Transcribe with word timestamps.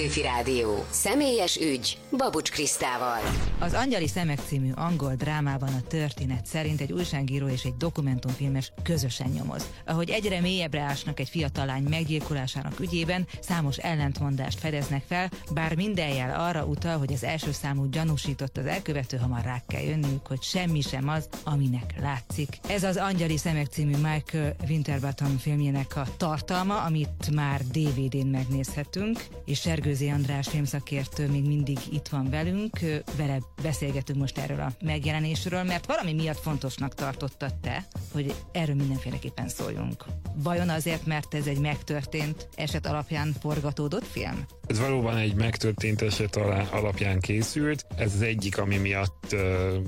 Tőfi 0.00 0.22
Rádió. 0.22 0.84
Személyes 0.90 1.56
ügy 1.56 1.98
Babucs 2.16 2.50
Krisztával. 2.50 3.20
Az 3.58 3.74
Angyali 3.74 4.08
Szemek 4.08 4.38
című 4.46 4.70
angol 4.74 5.14
drámában 5.14 5.68
a 5.68 5.86
történet 5.88 6.46
szerint 6.46 6.80
egy 6.80 6.92
újságíró 6.92 7.46
és 7.46 7.62
egy 7.62 7.76
dokumentumfilmes 7.76 8.72
közösen 8.82 9.30
nyomoz. 9.30 9.70
Ahogy 9.86 10.10
egyre 10.10 10.40
mélyebbre 10.40 10.80
ásnak 10.80 11.20
egy 11.20 11.28
fiatal 11.28 11.66
lány 11.66 11.82
meggyilkolásának 11.82 12.80
ügyében, 12.80 13.26
számos 13.40 13.76
ellentmondást 13.76 14.58
fedeznek 14.58 15.02
fel, 15.06 15.30
bár 15.52 15.76
minden 15.76 16.08
jel 16.08 16.40
arra 16.40 16.64
utal, 16.64 16.98
hogy 16.98 17.12
az 17.12 17.24
első 17.24 17.52
számú 17.52 17.84
gyanúsított 17.84 18.56
az 18.56 18.66
elkövető 18.66 19.16
hamar 19.16 19.42
rá 19.42 19.62
kell 19.66 19.82
jönniük, 19.82 20.26
hogy 20.26 20.42
semmi 20.42 20.80
sem 20.80 21.08
az, 21.08 21.28
aminek 21.44 21.94
látszik. 22.00 22.58
Ez 22.68 22.84
az 22.84 22.96
Angyali 22.96 23.36
Szemek 23.36 23.66
című 23.66 23.96
Michael 23.96 24.56
Winterbottom 24.68 25.38
filmjének 25.38 25.96
a 25.96 26.06
tartalma, 26.16 26.80
amit 26.82 27.30
már 27.34 27.60
DVD-n 27.62 28.26
megnézhetünk, 28.26 29.24
és 29.44 29.60
Sergő 29.60 29.83
Gergőzi 29.84 30.08
András 30.08 30.48
filmszakértő 30.48 31.28
még 31.28 31.46
mindig 31.46 31.78
itt 31.92 32.08
van 32.08 32.30
velünk, 32.30 32.78
vele 33.16 33.38
beszélgetünk 33.62 34.18
most 34.18 34.38
erről 34.38 34.60
a 34.60 34.72
megjelenésről, 34.84 35.62
mert 35.62 35.86
valami 35.86 36.12
miatt 36.12 36.38
fontosnak 36.38 36.94
tartottad 36.94 37.54
te, 37.54 37.86
hogy 38.12 38.34
erről 38.52 38.74
mindenféleképpen 38.74 39.48
szóljunk. 39.48 40.04
Vajon 40.34 40.68
azért, 40.68 41.06
mert 41.06 41.34
ez 41.34 41.46
egy 41.46 41.58
megtörtént 41.58 42.48
eset 42.54 42.86
alapján 42.86 43.34
forgatódott 43.40 44.06
film? 44.06 44.44
Ez 44.66 44.78
valóban 44.78 45.16
egy 45.16 45.34
megtörtént 45.34 46.02
eset 46.02 46.36
alapján 46.70 47.20
készült. 47.20 47.86
Ez 47.96 48.12
az 48.14 48.22
egyik, 48.22 48.58
ami 48.58 48.76
miatt 48.76 49.32
uh, 49.32 49.40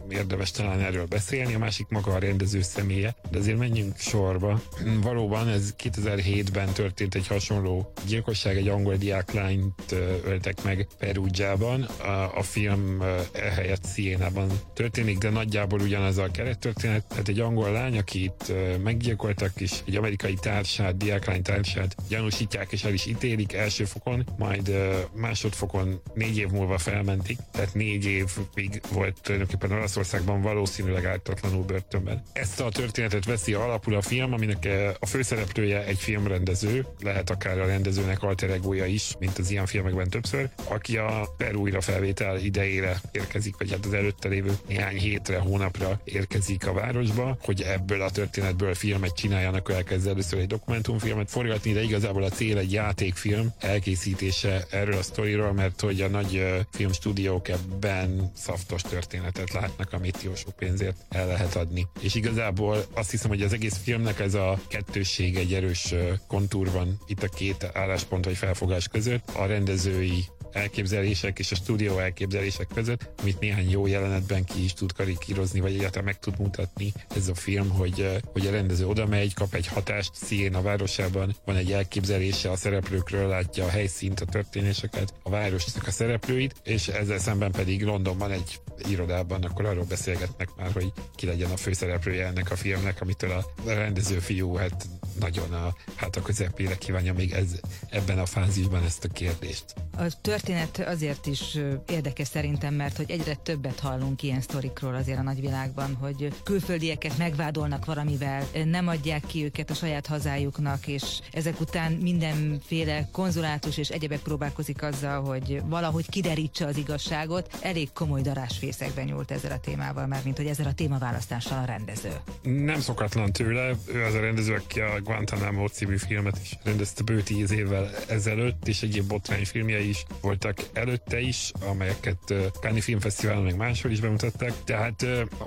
érdemes 0.09 0.51
talán 0.51 0.81
erről 0.81 1.07
beszélni, 1.07 1.55
a 1.55 1.59
másik 1.59 1.87
maga 1.89 2.13
a 2.13 2.19
rendező 2.19 2.63
személye. 2.63 3.15
De 3.31 3.39
azért 3.39 3.59
menjünk 3.59 3.97
sorba. 3.99 4.61
Valóban 5.03 5.49
ez 5.49 5.75
2007-ben 5.83 6.73
történt 6.73 7.15
egy 7.15 7.27
hasonló 7.27 7.93
gyilkosság, 8.07 8.57
egy 8.57 8.69
angol 8.69 8.97
diáklányt 8.97 9.95
öltek 10.25 10.63
meg 10.63 10.87
Perugiában. 10.99 11.83
A, 11.83 12.37
a 12.37 12.43
film 12.43 13.03
ehelyett 13.33 13.87
Sienában 13.95 14.49
történik, 14.75 15.19
de 15.19 15.31
nagyjából 15.31 15.81
ugyanaz 15.81 16.19
a 16.19 16.31
kerettörténet. 16.31 17.07
Tehát 17.07 17.29
egy 17.29 17.41
angol 17.41 17.71
lány, 17.71 17.99
akit 17.99 18.53
meggyilkoltak, 18.83 19.61
és 19.61 19.73
egy 19.87 19.97
amerikai 19.97 20.35
társát, 20.41 20.97
diáklány 20.97 21.43
társát 21.43 21.97
gyanúsítják, 22.09 22.73
és 22.73 22.85
el 22.85 22.93
is 22.93 23.07
ítélik 23.07 23.53
első 23.53 23.85
fokon, 23.85 24.27
majd 24.39 24.66
másodfokon 25.13 26.01
négy 26.15 26.39
év 26.39 26.49
múlva 26.49 26.79
felmentik, 26.79 27.39
tehát 27.53 27.75
négy 27.75 28.05
évig 28.05 28.81
volt 28.93 29.21
tulajdonképpen 29.23 29.73
Olaszországban 29.73 30.43
valószínűleg 30.43 31.05
ártatlanul 31.05 31.65
börtönben. 31.65 32.23
Ezt 32.33 32.61
a 32.61 32.69
történetet 32.69 33.25
veszi 33.25 33.53
alapul 33.53 33.95
a 33.95 34.03
film, 34.03 34.33
aminek 34.33 34.69
a 34.99 35.07
főszereplője 35.07 35.85
egy 35.85 35.99
filmrendező, 35.99 36.87
lehet 37.03 37.31
akár 37.31 37.61
a 37.61 37.67
rendezőnek 37.67 38.23
alter 38.23 38.51
egója 38.51 38.85
is, 38.85 39.15
mint 39.19 39.39
az 39.39 39.51
ilyen 39.51 39.67
filmekben 39.67 40.09
többször, 40.11 40.49
aki 40.69 40.97
a 40.97 41.29
per 41.37 41.55
újra 41.55 41.81
felvétel 41.81 42.39
idejére 42.39 43.01
érkezik, 43.13 43.57
vagy 43.59 43.71
hát 43.71 43.87
az 43.87 43.93
előtte 43.93 44.29
lévő 44.29 44.53
néhány 44.69 44.97
hétre, 44.97 45.39
hónapra 45.39 46.01
érkezik 46.05 46.67
a 46.67 46.73
városba, 46.73 47.37
hogy 47.41 47.63
ebből 47.63 48.03
a 48.03 48.11
történetből 48.11 48.75
filmet 48.75 49.15
csináljanak, 49.15 49.73
elkezd 49.73 50.07
először 50.07 50.39
egy 50.39 50.47
dokumentumfilmet 50.47 51.31
forgatni, 51.31 51.73
de 51.73 51.83
igazából 51.83 52.23
a 52.23 52.29
cél 52.29 52.59
egy 52.59 52.73
játékfilm 52.73 53.55
elkészítése 53.59 54.56
erről 54.71 54.97
a 54.97 55.03
sztoriról, 55.03 55.53
mert 55.53 55.81
hogy 55.81 56.01
a 56.01 56.09
nagy 56.09 56.45
filmstúdiók 56.71 57.49
ebben 57.49 58.31
szaftos 58.35 58.83
történetet 58.83 59.53
látnak, 59.53 59.93
amit 59.93 60.23
jó 60.23 60.35
sok 60.35 60.57
pénzért 60.57 60.97
el 61.09 61.27
lehet 61.27 61.57
adni. 61.57 61.87
És 62.01 62.15
igazából 62.15 62.85
azt 62.95 63.11
hiszem, 63.11 63.29
hogy 63.29 63.43
az 63.43 63.53
egész 63.53 63.77
filmnek 63.83 64.21
ez 64.21 64.35
a 64.35 64.59
kettősség 64.69 65.37
egy 65.37 65.53
erős 65.53 65.95
kontúr 66.27 66.71
van 66.71 66.99
itt 67.07 67.23
a 67.23 67.29
két 67.29 67.71
álláspont 67.73 68.25
vagy 68.25 68.37
felfogás 68.37 68.89
között. 68.89 69.31
A 69.31 69.47
rendezői 69.47 70.25
elképzelések 70.57 71.39
és 71.39 71.53
a 71.53 71.55
stúdió 71.55 71.99
elképzelések 71.99 72.67
között, 72.75 73.09
amit 73.23 73.41
néhány 73.41 73.71
jó 73.71 73.87
jelenetben 73.87 74.45
ki 74.45 74.65
is 74.65 74.73
tud 74.73 74.93
karikírozni, 74.93 75.61
vagy 75.61 75.75
egyáltalán 75.75 76.05
meg 76.05 76.19
tud 76.19 76.39
mutatni 76.39 76.93
ez 77.15 77.29
a 77.29 77.35
film, 77.35 77.69
hogy, 77.69 78.21
hogy 78.33 78.47
a 78.47 78.51
rendező 78.51 78.87
oda 78.87 79.07
megy, 79.07 79.35
kap 79.35 79.55
egy 79.55 79.67
hatást 79.67 80.11
Szien 80.15 80.55
a 80.55 80.63
városában, 80.63 81.37
van 81.45 81.57
egy 81.57 81.73
elképzelése 81.73 82.51
a 82.51 82.57
szereplőkről, 82.57 83.29
látja 83.29 83.65
a 83.65 83.69
helyszínt, 83.69 84.21
a 84.21 84.25
történéseket, 84.25 85.15
a 85.23 85.31
városnak 85.31 85.87
a 85.87 85.91
szereplőit, 85.91 86.55
és 86.65 86.89
ezzel 86.89 87.19
szemben 87.19 87.51
pedig 87.51 87.85
Londonban 87.85 88.31
egy 88.31 88.61
irodában, 88.89 89.43
akkor 89.43 89.65
arról 89.65 89.85
beszélgetnek 89.85 90.49
már, 90.57 90.73
hogy 90.73 90.93
ki 91.15 91.27
legyen 91.27 91.51
a 91.51 91.57
főszereplője 91.57 92.27
ennek 92.27 92.51
a 92.51 92.57
filmnek, 92.57 93.01
amitől 93.01 93.31
a 93.31 93.45
rendező 93.65 94.19
fiú 94.19 94.55
hát 94.55 94.87
nagyon 95.19 95.53
a, 95.53 95.75
hát 95.95 96.17
a 96.17 96.23
közepére 96.23 96.77
kívánja 96.77 97.13
még 97.13 97.33
ez, 97.33 97.61
ebben 97.91 98.19
a 98.19 98.27
fázisban 98.27 98.83
ezt 98.83 99.05
a 99.05 99.09
kérdést. 99.09 99.65
A 99.97 100.21
történet 100.21 100.79
azért 100.79 101.27
is 101.27 101.59
érdekes 101.89 102.29
szerintem, 102.29 102.75
mert 102.75 102.97
hogy 102.97 103.11
egyre 103.11 103.35
többet 103.35 103.81
hallunk 103.81 104.23
ilyen 104.23 104.41
sztorikról 104.41 104.95
azért 104.95 105.19
a 105.19 105.23
nagyvilágban, 105.23 105.95
hogy 105.95 106.33
külföldieket 106.43 107.19
megvádolnak 107.19 107.85
valamivel, 107.85 108.45
nem 108.65 108.89
adják 108.89 109.27
ki 109.27 109.45
őket 109.45 109.71
a 109.71 109.75
saját 109.75 110.07
hazájuknak, 110.07 110.87
és 110.87 111.03
ezek 111.33 111.61
után 111.61 111.93
mindenféle 111.93 113.09
konzulátus 113.13 113.77
és 113.77 113.89
egyebek 113.89 114.19
próbálkozik 114.19 114.83
azzal, 114.83 115.25
hogy 115.25 115.63
valahogy 115.67 116.09
kiderítse 116.09 116.67
az 116.67 116.77
igazságot. 116.77 117.59
Elég 117.61 117.93
komoly 117.93 118.21
darásfészekben 118.21 119.05
nyúlt 119.05 119.31
ezzel 119.31 119.53
a 119.53 119.61
témával, 119.61 120.07
már 120.07 120.21
mint 120.25 120.37
hogy 120.37 120.47
ezzel 120.47 120.67
a 120.67 120.73
témaválasztással 120.73 121.59
a 121.59 121.65
rendező. 121.65 122.13
Nem 122.43 122.81
szokatlan 122.81 123.33
tőle, 123.33 123.71
ő 123.87 124.05
az 124.05 124.15
a 124.15 124.21
rendező, 124.21 124.55
aki 124.55 124.81
a 124.81 125.01
Guantanamo 125.07 125.69
című 125.69 125.97
filmet 125.97 126.39
is 126.43 126.59
rendezte 126.65 127.03
bő 127.03 127.23
tíz 127.23 127.53
évvel 127.53 127.91
ezelőtt, 128.09 128.69
és 128.69 128.83
egyéb 128.83 129.07
botrányfilmjei 129.07 129.89
is 129.89 130.05
voltak 130.21 130.59
előtte 130.73 131.21
is, 131.21 131.53
amelyeket 131.61 132.35
Káni 132.61 132.81
Filmfesztiválon 132.81 133.43
meg 133.43 133.57
máshol 133.57 133.93
is 133.93 134.01
bemutattak. 134.01 134.65
Tehát 134.65 135.07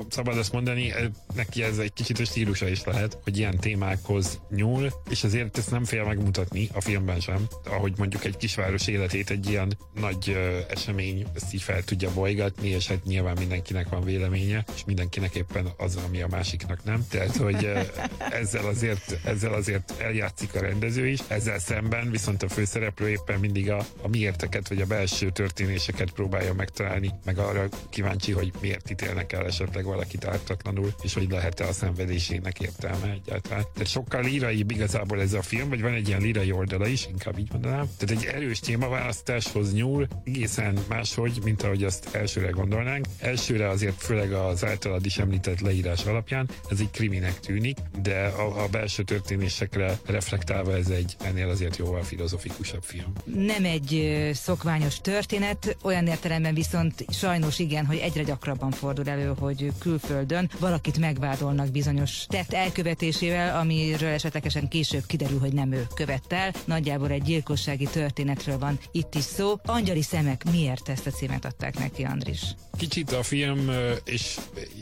szabad 0.09 0.37
azt 0.37 0.51
mondani, 0.51 0.93
neki 1.35 1.63
ez 1.63 1.77
egy 1.77 1.93
kicsit 1.93 2.19
a 2.19 2.25
stílusa 2.25 2.67
is 2.67 2.83
lehet, 2.83 3.17
hogy 3.23 3.37
ilyen 3.37 3.57
témákhoz 3.57 4.41
nyúl, 4.49 4.93
és 5.09 5.23
azért 5.23 5.57
ezt 5.57 5.71
nem 5.71 5.83
fél 5.83 6.03
megmutatni 6.03 6.69
a 6.73 6.81
filmben 6.81 7.19
sem, 7.19 7.47
ahogy 7.65 7.93
mondjuk 7.97 8.25
egy 8.25 8.37
kisváros 8.37 8.87
életét 8.87 9.29
egy 9.29 9.49
ilyen 9.49 9.77
nagy 9.99 10.37
esemény 10.69 11.25
ezt 11.35 11.53
így 11.53 11.61
fel 11.61 11.83
tudja 11.83 12.13
bolygatni, 12.13 12.69
és 12.69 12.87
hát 12.87 13.03
nyilván 13.03 13.35
mindenkinek 13.39 13.89
van 13.89 14.03
véleménye, 14.03 14.65
és 14.75 14.85
mindenkinek 14.85 15.35
éppen 15.35 15.67
az, 15.77 15.95
ami 16.07 16.21
a 16.21 16.27
másiknak 16.27 16.83
nem. 16.83 17.05
Tehát, 17.09 17.35
hogy 17.35 17.71
ezzel 18.41 18.65
azért, 18.65 19.19
ezzel 19.25 19.48
azért 19.53 19.93
eljátszik 20.01 20.55
a 20.55 20.59
rendező 20.59 21.07
is, 21.07 21.19
ezzel 21.27 21.59
szemben 21.59 22.11
viszont 22.11 22.43
a 22.43 22.49
főszereplő 22.49 23.09
éppen 23.09 23.39
mindig 23.39 23.71
a, 23.71 23.85
a 24.01 24.07
miérteket, 24.07 24.67
vagy 24.67 24.81
a 24.81 24.85
belső 24.85 25.29
történéseket 25.29 26.11
próbálja 26.11 26.53
megtalálni, 26.53 27.11
meg 27.25 27.37
arra 27.37 27.67
kíváncsi, 27.89 28.31
hogy 28.31 28.51
miért 28.61 28.91
ítélnek 28.91 29.33
el 29.33 29.45
esetleg 29.45 29.85
valakit 29.85 30.25
ártatlanul, 30.25 30.93
és 31.01 31.13
hogy 31.13 31.29
lehet-e 31.29 31.67
a 31.67 31.73
szenvedésének 31.73 32.59
értelme 32.59 33.11
egyáltalán. 33.11 33.65
Tehát 33.73 33.87
sokkal 33.87 34.21
líraibb 34.21 34.71
igazából 34.71 35.21
ez 35.21 35.33
a 35.33 35.41
film, 35.41 35.69
vagy 35.69 35.81
van 35.81 35.93
egy 35.93 36.07
ilyen 36.07 36.21
lírai 36.21 36.51
oldala 36.51 36.87
is, 36.87 37.07
inkább 37.07 37.37
így 37.37 37.51
mondanám. 37.51 37.89
Tehát 37.97 38.23
egy 38.23 38.31
erős 38.33 38.59
témaválasztáshoz 38.59 39.73
nyúl, 39.73 40.07
egészen 40.23 40.77
máshogy, 40.89 41.39
mint 41.43 41.63
ahogy 41.63 41.83
azt 41.83 42.15
elsőre 42.15 42.49
gondolnánk. 42.49 43.05
Elsőre 43.19 43.69
azért 43.69 44.01
főleg 44.01 44.31
az 44.31 44.65
általad 44.65 45.05
is 45.05 45.17
említett 45.17 45.59
leírás 45.59 46.05
alapján 46.05 46.49
ez 46.69 46.79
egy 46.79 46.91
kriminek 46.91 47.39
tűnik, 47.39 47.77
de 48.01 48.25
a, 48.25 48.63
a 48.63 48.67
belső 48.67 49.03
történésekre 49.39 49.99
reflektálva 50.05 50.75
ez 50.77 50.87
egy 50.87 51.15
ennél 51.23 51.49
azért 51.49 51.77
jóval 51.77 52.03
filozofikusabb 52.03 52.83
film. 52.83 53.13
Nem 53.23 53.65
egy 53.65 54.29
szokványos 54.33 55.01
történet, 55.01 55.77
olyan 55.83 56.07
értelemben 56.07 56.53
viszont 56.53 57.05
sajnos 57.09 57.59
igen, 57.59 57.85
hogy 57.85 57.97
egyre 57.97 58.23
gyakrabban 58.23 58.71
fordul 58.71 59.09
elő, 59.09 59.33
hogy 59.39 59.71
külföldön 59.79 60.49
valakit 60.59 60.97
megvádolnak 60.97 61.71
bizonyos 61.71 62.25
tett 62.27 62.53
elkövetésével, 62.53 63.59
amiről 63.59 64.09
esetlegesen 64.09 64.67
később 64.67 65.05
kiderül, 65.05 65.39
hogy 65.39 65.53
nem 65.53 65.71
ő 65.71 65.87
követte 65.95 66.35
el. 66.35 66.53
Nagyjából 66.65 67.09
egy 67.09 67.23
gyilkossági 67.23 67.85
történetről 67.85 68.57
van 68.57 68.79
itt 68.91 69.15
is 69.15 69.23
szó. 69.23 69.59
Angyali 69.65 70.01
szemek, 70.01 70.43
miért 70.51 70.89
ezt 70.89 71.07
a 71.07 71.11
címet 71.11 71.45
adták 71.45 71.79
neki, 71.79 72.03
Andris? 72.03 72.41
Kicsit 72.77 73.11
a 73.11 73.23
film, 73.23 73.71
és 74.03 74.37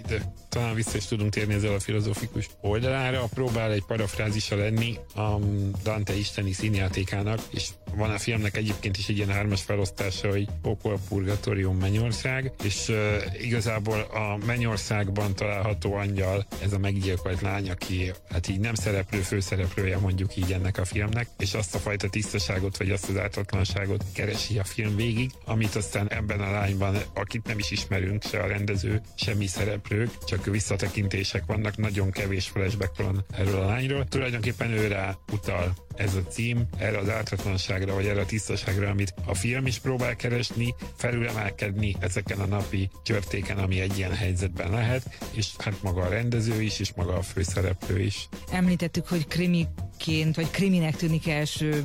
ide 0.06 0.33
talán 0.50 0.75
vissza 0.75 0.98
is 0.98 1.06
tudunk 1.06 1.31
térni 1.31 1.53
ezzel 1.53 1.74
a 1.74 1.80
filozofikus 1.80 2.50
oldalára, 2.62 3.24
próbál 3.33 3.71
egy 3.71 3.83
parafrázisa 4.47 4.55
lenni 4.55 4.97
a 5.15 5.39
Dante 5.83 6.15
isteni 6.15 6.51
színjátékának, 6.51 7.39
és 7.49 7.69
van 7.97 8.09
a 8.09 8.17
filmnek 8.17 8.57
egyébként 8.57 8.97
is 8.97 9.07
egy 9.07 9.17
ilyen 9.17 9.29
hármas 9.29 9.61
felosztása, 9.61 10.29
hogy 10.29 10.47
pokol, 10.61 10.99
purgatórium, 11.07 11.77
mennyország, 11.77 12.51
és 12.63 12.88
uh, 12.88 12.95
igazából 13.41 13.99
a 13.99 14.45
mennyországban 14.45 15.35
található 15.35 15.94
angyal, 15.94 16.45
ez 16.63 16.73
a 16.73 16.77
meggyilkolt 16.77 17.41
lány, 17.41 17.69
aki 17.69 18.11
hát 18.29 18.47
így 18.47 18.59
nem 18.59 18.73
szereplő, 18.73 19.19
főszereplője 19.19 19.97
mondjuk 19.97 20.35
így 20.35 20.51
ennek 20.51 20.77
a 20.77 20.85
filmnek, 20.85 21.27
és 21.38 21.53
azt 21.53 21.75
a 21.75 21.79
fajta 21.79 22.09
tisztaságot, 22.09 22.77
vagy 22.77 22.91
azt 22.91 23.09
az 23.09 23.17
ártatlanságot 23.17 24.05
keresi 24.13 24.59
a 24.59 24.63
film 24.63 24.95
végig, 24.95 25.31
amit 25.45 25.75
aztán 25.75 26.09
ebben 26.09 26.39
a 26.39 26.51
lányban, 26.51 26.97
akit 27.13 27.47
nem 27.47 27.59
is 27.59 27.71
ismerünk, 27.71 28.23
se 28.23 28.39
a 28.39 28.47
rendező, 28.47 29.01
semmi 29.15 29.47
szereplők, 29.47 30.23
csak 30.25 30.45
visszatekintések 30.45 31.45
vannak, 31.45 31.77
nagyon 31.77 32.11
kevés 32.11 32.47
flashback 32.47 32.97
van 32.97 33.25
erről 33.31 33.59
a 33.59 33.65
lányról. 33.65 34.05
Tulajdonképpen 34.05 34.71
őre 34.71 35.17
utal 35.31 35.73
ez 35.97 36.15
a 36.15 36.23
cím, 36.23 36.63
erre 36.77 36.97
az 36.97 37.09
ártatlanság 37.09 37.65
igazságra, 37.67 37.94
vagy 37.94 38.05
erre 38.05 38.21
a 38.21 38.25
tisztaságra, 38.25 38.89
amit 38.89 39.13
a 39.25 39.33
film 39.33 39.65
is 39.65 39.79
próbál 39.79 40.15
keresni, 40.15 40.75
felülemelkedni 40.95 41.95
ezeken 41.99 42.39
a 42.39 42.45
napi 42.45 42.89
csörtéken, 43.03 43.57
ami 43.57 43.79
egy 43.79 43.97
ilyen 43.97 44.13
helyzetben 44.13 44.71
lehet, 44.71 45.17
és 45.31 45.47
hát 45.57 45.81
maga 45.83 46.01
a 46.01 46.09
rendező 46.09 46.61
is, 46.61 46.79
és 46.79 46.94
maga 46.95 47.13
a 47.13 47.21
főszereplő 47.21 47.99
is. 47.99 48.29
Említettük, 48.51 49.07
hogy 49.07 49.27
krimiként, 49.27 50.35
vagy 50.35 50.49
kriminek 50.49 50.95
tűnik 50.95 51.27
első 51.27 51.83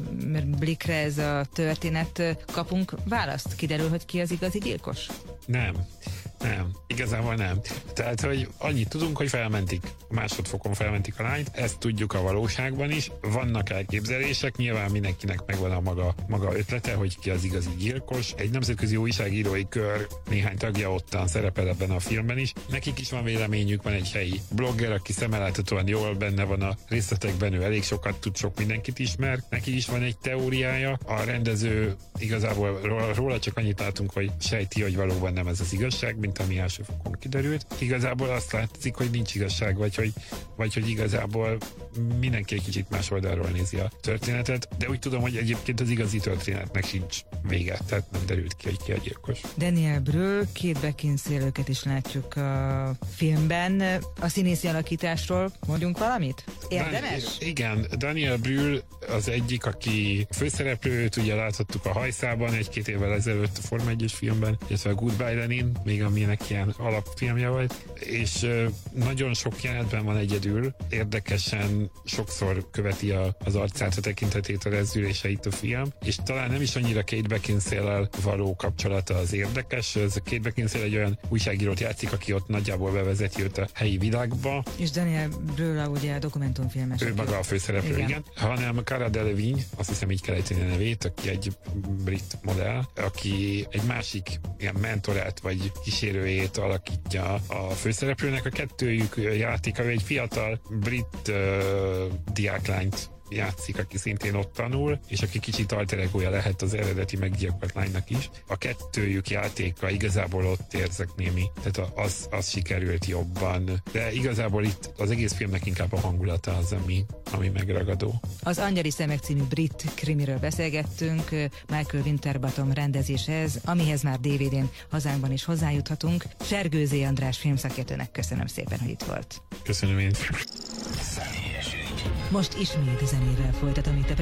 blikre 0.58 0.94
ez 0.94 1.18
a 1.18 1.44
történet. 1.52 2.36
Kapunk 2.52 2.94
választ? 3.04 3.54
Kiderül, 3.54 3.88
hogy 3.88 4.04
ki 4.04 4.20
az 4.20 4.30
igazi 4.30 4.58
gyilkos? 4.58 5.06
Nem. 5.46 5.74
Nem, 6.42 6.70
igazából 6.86 7.34
nem. 7.34 7.60
Tehát, 7.92 8.20
hogy 8.20 8.48
annyit 8.58 8.88
tudunk, 8.88 9.16
hogy 9.16 9.28
felmentik, 9.28 9.86
másodfokon 10.08 10.74
felmentik 10.74 11.18
a 11.18 11.22
lányt, 11.22 11.50
ezt 11.52 11.78
tudjuk 11.78 12.12
a 12.12 12.22
valóságban 12.22 12.90
is. 12.90 13.10
Vannak 13.20 13.70
elképzelések, 13.70 14.56
nyilván 14.56 14.90
mindenkinek 14.90 15.40
megvan 15.46 15.70
a 15.70 15.80
maga, 15.80 16.14
maga 16.28 16.56
ötlete, 16.56 16.94
hogy 16.94 17.18
ki 17.18 17.30
az 17.30 17.44
igazi 17.44 17.70
gyilkos. 17.78 18.32
Egy 18.36 18.50
nemzetközi 18.50 18.96
újságírói 18.96 19.68
kör 19.68 20.06
néhány 20.30 20.56
tagja 20.56 20.92
ottan 20.92 21.26
szerepel 21.26 21.68
ebben 21.68 21.90
a 21.90 22.00
filmben 22.00 22.38
is. 22.38 22.52
Nekik 22.70 23.00
is 23.00 23.10
van 23.10 23.24
véleményük, 23.24 23.82
van 23.82 23.92
egy 23.92 24.10
helyi 24.12 24.40
blogger, 24.50 24.92
aki 24.92 25.12
szemeláthatóan 25.12 25.88
jól 25.88 26.14
benne 26.14 26.44
van 26.44 26.62
a 26.62 26.76
részletekben, 26.88 27.52
ő 27.52 27.62
elég 27.62 27.82
sokat 27.82 28.20
tud, 28.20 28.36
sok 28.36 28.58
mindenkit 28.58 28.98
ismer. 28.98 29.42
Neki 29.50 29.76
is 29.76 29.86
van 29.86 30.02
egy 30.02 30.18
teóriája. 30.18 30.98
A 31.06 31.22
rendező 31.24 31.96
igazából 32.18 32.80
róla, 33.14 33.38
csak 33.38 33.56
annyit 33.56 33.80
látunk, 33.80 34.12
hogy 34.12 34.30
sejti, 34.40 34.82
hogy 34.82 34.96
valóban 34.96 35.32
nem 35.32 35.46
ez 35.46 35.60
az 35.60 35.72
igazság, 35.72 36.18
mint 36.18 36.31
mint 36.32 36.50
ami 36.50 36.58
első 36.58 36.82
fokon 36.82 37.12
kiderült. 37.20 37.66
Igazából 37.78 38.30
azt 38.30 38.52
látszik, 38.52 38.94
hogy 38.94 39.10
nincs 39.10 39.34
igazság, 39.34 39.76
vagy 39.76 39.94
hogy, 39.94 40.12
vagy 40.56 40.74
hogy 40.74 40.88
igazából 40.88 41.58
mindenki 42.20 42.54
egy 42.54 42.62
kicsit 42.62 42.90
más 42.90 43.10
oldalról 43.10 43.48
nézi 43.48 43.76
a 43.76 43.90
történetet, 44.00 44.68
de 44.78 44.88
úgy 44.88 44.98
tudom, 44.98 45.20
hogy 45.20 45.36
egyébként 45.36 45.80
az 45.80 45.88
igazi 45.88 46.18
történetnek 46.18 46.84
sincs 46.84 47.20
vége, 47.48 47.78
tehát 47.86 48.10
nem 48.10 48.22
derült 48.26 48.56
ki, 48.56 48.68
hogy 48.68 48.82
ki 48.84 48.92
a 48.92 48.96
gyilkos. 48.96 49.40
Daniel 49.56 50.00
Brühl, 50.00 50.42
két 50.52 50.80
Beckinsale 50.80 51.50
is 51.66 51.82
látjuk 51.84 52.36
a 52.36 52.94
filmben. 53.14 53.80
A 54.20 54.28
színészi 54.28 54.68
alakításról 54.68 55.52
mondjunk 55.66 55.98
valamit? 55.98 56.44
Érdemes? 56.68 57.22
Dan- 57.22 57.48
igen, 57.48 57.86
Daniel 57.96 58.36
Brühl 58.36 58.82
az 59.08 59.28
egyik, 59.28 59.66
aki 59.66 60.26
főszereplőt 60.30 61.16
ugye 61.16 61.34
láthattuk 61.34 61.86
a 61.86 61.92
hajszában 61.92 62.52
egy-két 62.52 62.88
évvel 62.88 63.12
ezelőtt 63.12 63.58
a 63.58 63.60
Forma 63.60 63.90
1 63.90 64.12
filmben, 64.12 64.58
illetve 64.66 64.90
a 64.90 64.94
Goodbye 64.94 65.34
Lenin, 65.34 65.72
még 65.84 66.02
aminek 66.02 66.50
ilyen 66.50 66.74
alapfilmje 66.78 67.48
volt, 67.48 67.74
és 67.94 68.46
nagyon 68.94 69.34
sok 69.34 69.62
jelenetben 69.62 70.04
van 70.04 70.16
egyedül, 70.16 70.74
érdekesen 70.90 71.81
sokszor 72.04 72.70
követi 72.70 73.10
a, 73.10 73.36
az 73.44 73.54
arcát, 73.54 73.96
a 73.96 74.00
tekintetét, 74.00 74.64
a 74.64 74.70
rezdüléseit 74.70 75.46
a 75.46 75.50
film, 75.50 75.92
és 76.04 76.16
talán 76.24 76.50
nem 76.50 76.60
is 76.60 76.76
annyira 76.76 77.04
Kate 77.04 77.28
beckinsale 77.28 78.08
való 78.22 78.56
kapcsolata 78.56 79.14
az 79.14 79.32
érdekes, 79.32 79.96
ez 79.96 80.14
Kate 80.14 80.38
Beckinsale 80.38 80.84
egy 80.84 80.96
olyan 80.96 81.18
újságírót 81.28 81.80
játszik, 81.80 82.12
aki 82.12 82.32
ott 82.32 82.48
nagyjából 82.48 82.92
bevezeti 82.92 83.42
őt 83.42 83.58
a 83.58 83.68
helyi 83.72 83.98
világba. 83.98 84.64
És 84.76 84.90
Daniel 84.90 85.28
Brühl 85.54 85.88
ugye 85.88 86.14
a 86.14 86.18
dokumentumfilmes. 86.18 87.02
Ő 87.02 87.14
maga 87.14 87.38
a 87.38 87.42
főszereplő, 87.42 87.94
igen. 87.96 88.08
igen. 88.08 88.24
hanem 88.34 88.80
Cara 88.84 89.08
Delevingne, 89.08 89.62
azt 89.76 89.88
hiszem 89.88 90.10
így 90.10 90.20
kell 90.20 90.34
ejteni 90.34 90.60
a 90.60 90.64
nevét, 90.64 91.04
aki 91.04 91.28
egy 91.28 91.56
brit 92.04 92.38
modell, 92.42 92.82
aki 92.96 93.66
egy 93.70 93.82
másik 93.82 94.40
ilyen 94.58 94.76
mentorát 94.80 95.40
vagy 95.40 95.72
kísérőjét 95.84 96.56
alakítja 96.56 97.34
a 97.34 97.70
főszereplőnek. 97.70 98.46
A 98.46 98.50
kettőjük 98.50 99.14
játéka, 99.16 99.82
egy 99.82 100.02
fiatal 100.02 100.60
brit 100.70 101.28
uh, 101.28 101.34
diáklányt 102.32 103.10
játszik, 103.34 103.78
aki 103.78 103.98
szintén 103.98 104.34
ott 104.34 104.52
tanul, 104.52 104.98
és 105.08 105.22
aki 105.22 105.38
kicsit 105.38 105.72
alteregója 105.72 106.30
lehet 106.30 106.62
az 106.62 106.74
eredeti 106.74 107.16
meggyilkolt 107.16 107.74
lánynak 107.74 108.10
is. 108.10 108.30
A 108.46 108.56
kettőjük 108.56 109.30
játéka 109.30 109.90
igazából 109.90 110.46
ott 110.46 110.74
érzek 110.74 111.08
némi, 111.16 111.44
tehát 111.62 111.90
az, 111.94 112.28
az 112.30 112.48
sikerült 112.48 113.06
jobban. 113.06 113.82
De 113.92 114.12
igazából 114.12 114.64
itt 114.64 114.92
az 114.96 115.10
egész 115.10 115.32
filmnek 115.32 115.66
inkább 115.66 115.92
a 115.92 116.00
hangulata 116.00 116.56
az, 116.56 116.72
ami, 116.72 117.04
ami 117.32 117.48
megragadó. 117.48 118.20
Az 118.42 118.58
Angyali 118.58 118.90
Szemek 118.90 119.18
című 119.18 119.42
brit 119.42 119.84
krimiről 119.94 120.38
beszélgettünk, 120.38 121.30
Michael 121.68 122.02
Winterbottom 122.04 122.72
rendezéshez, 122.72 123.60
amihez 123.64 124.02
már 124.02 124.20
DVD-n 124.20 124.70
hazánkban 124.90 125.32
is 125.32 125.44
hozzájuthatunk. 125.44 126.24
Sergőzé 126.40 127.02
András 127.02 127.38
filmszakértőnek 127.38 128.10
köszönöm 128.10 128.46
szépen, 128.46 128.78
hogy 128.78 128.90
itt 128.90 129.02
volt. 129.02 129.42
Köszönöm 129.62 129.98
én. 129.98 130.12
Most 132.32 132.58
ismét 132.58 133.06
zenével 133.06 133.52
folytatom 133.52 133.96
itt 133.96 134.10
a 134.10 134.14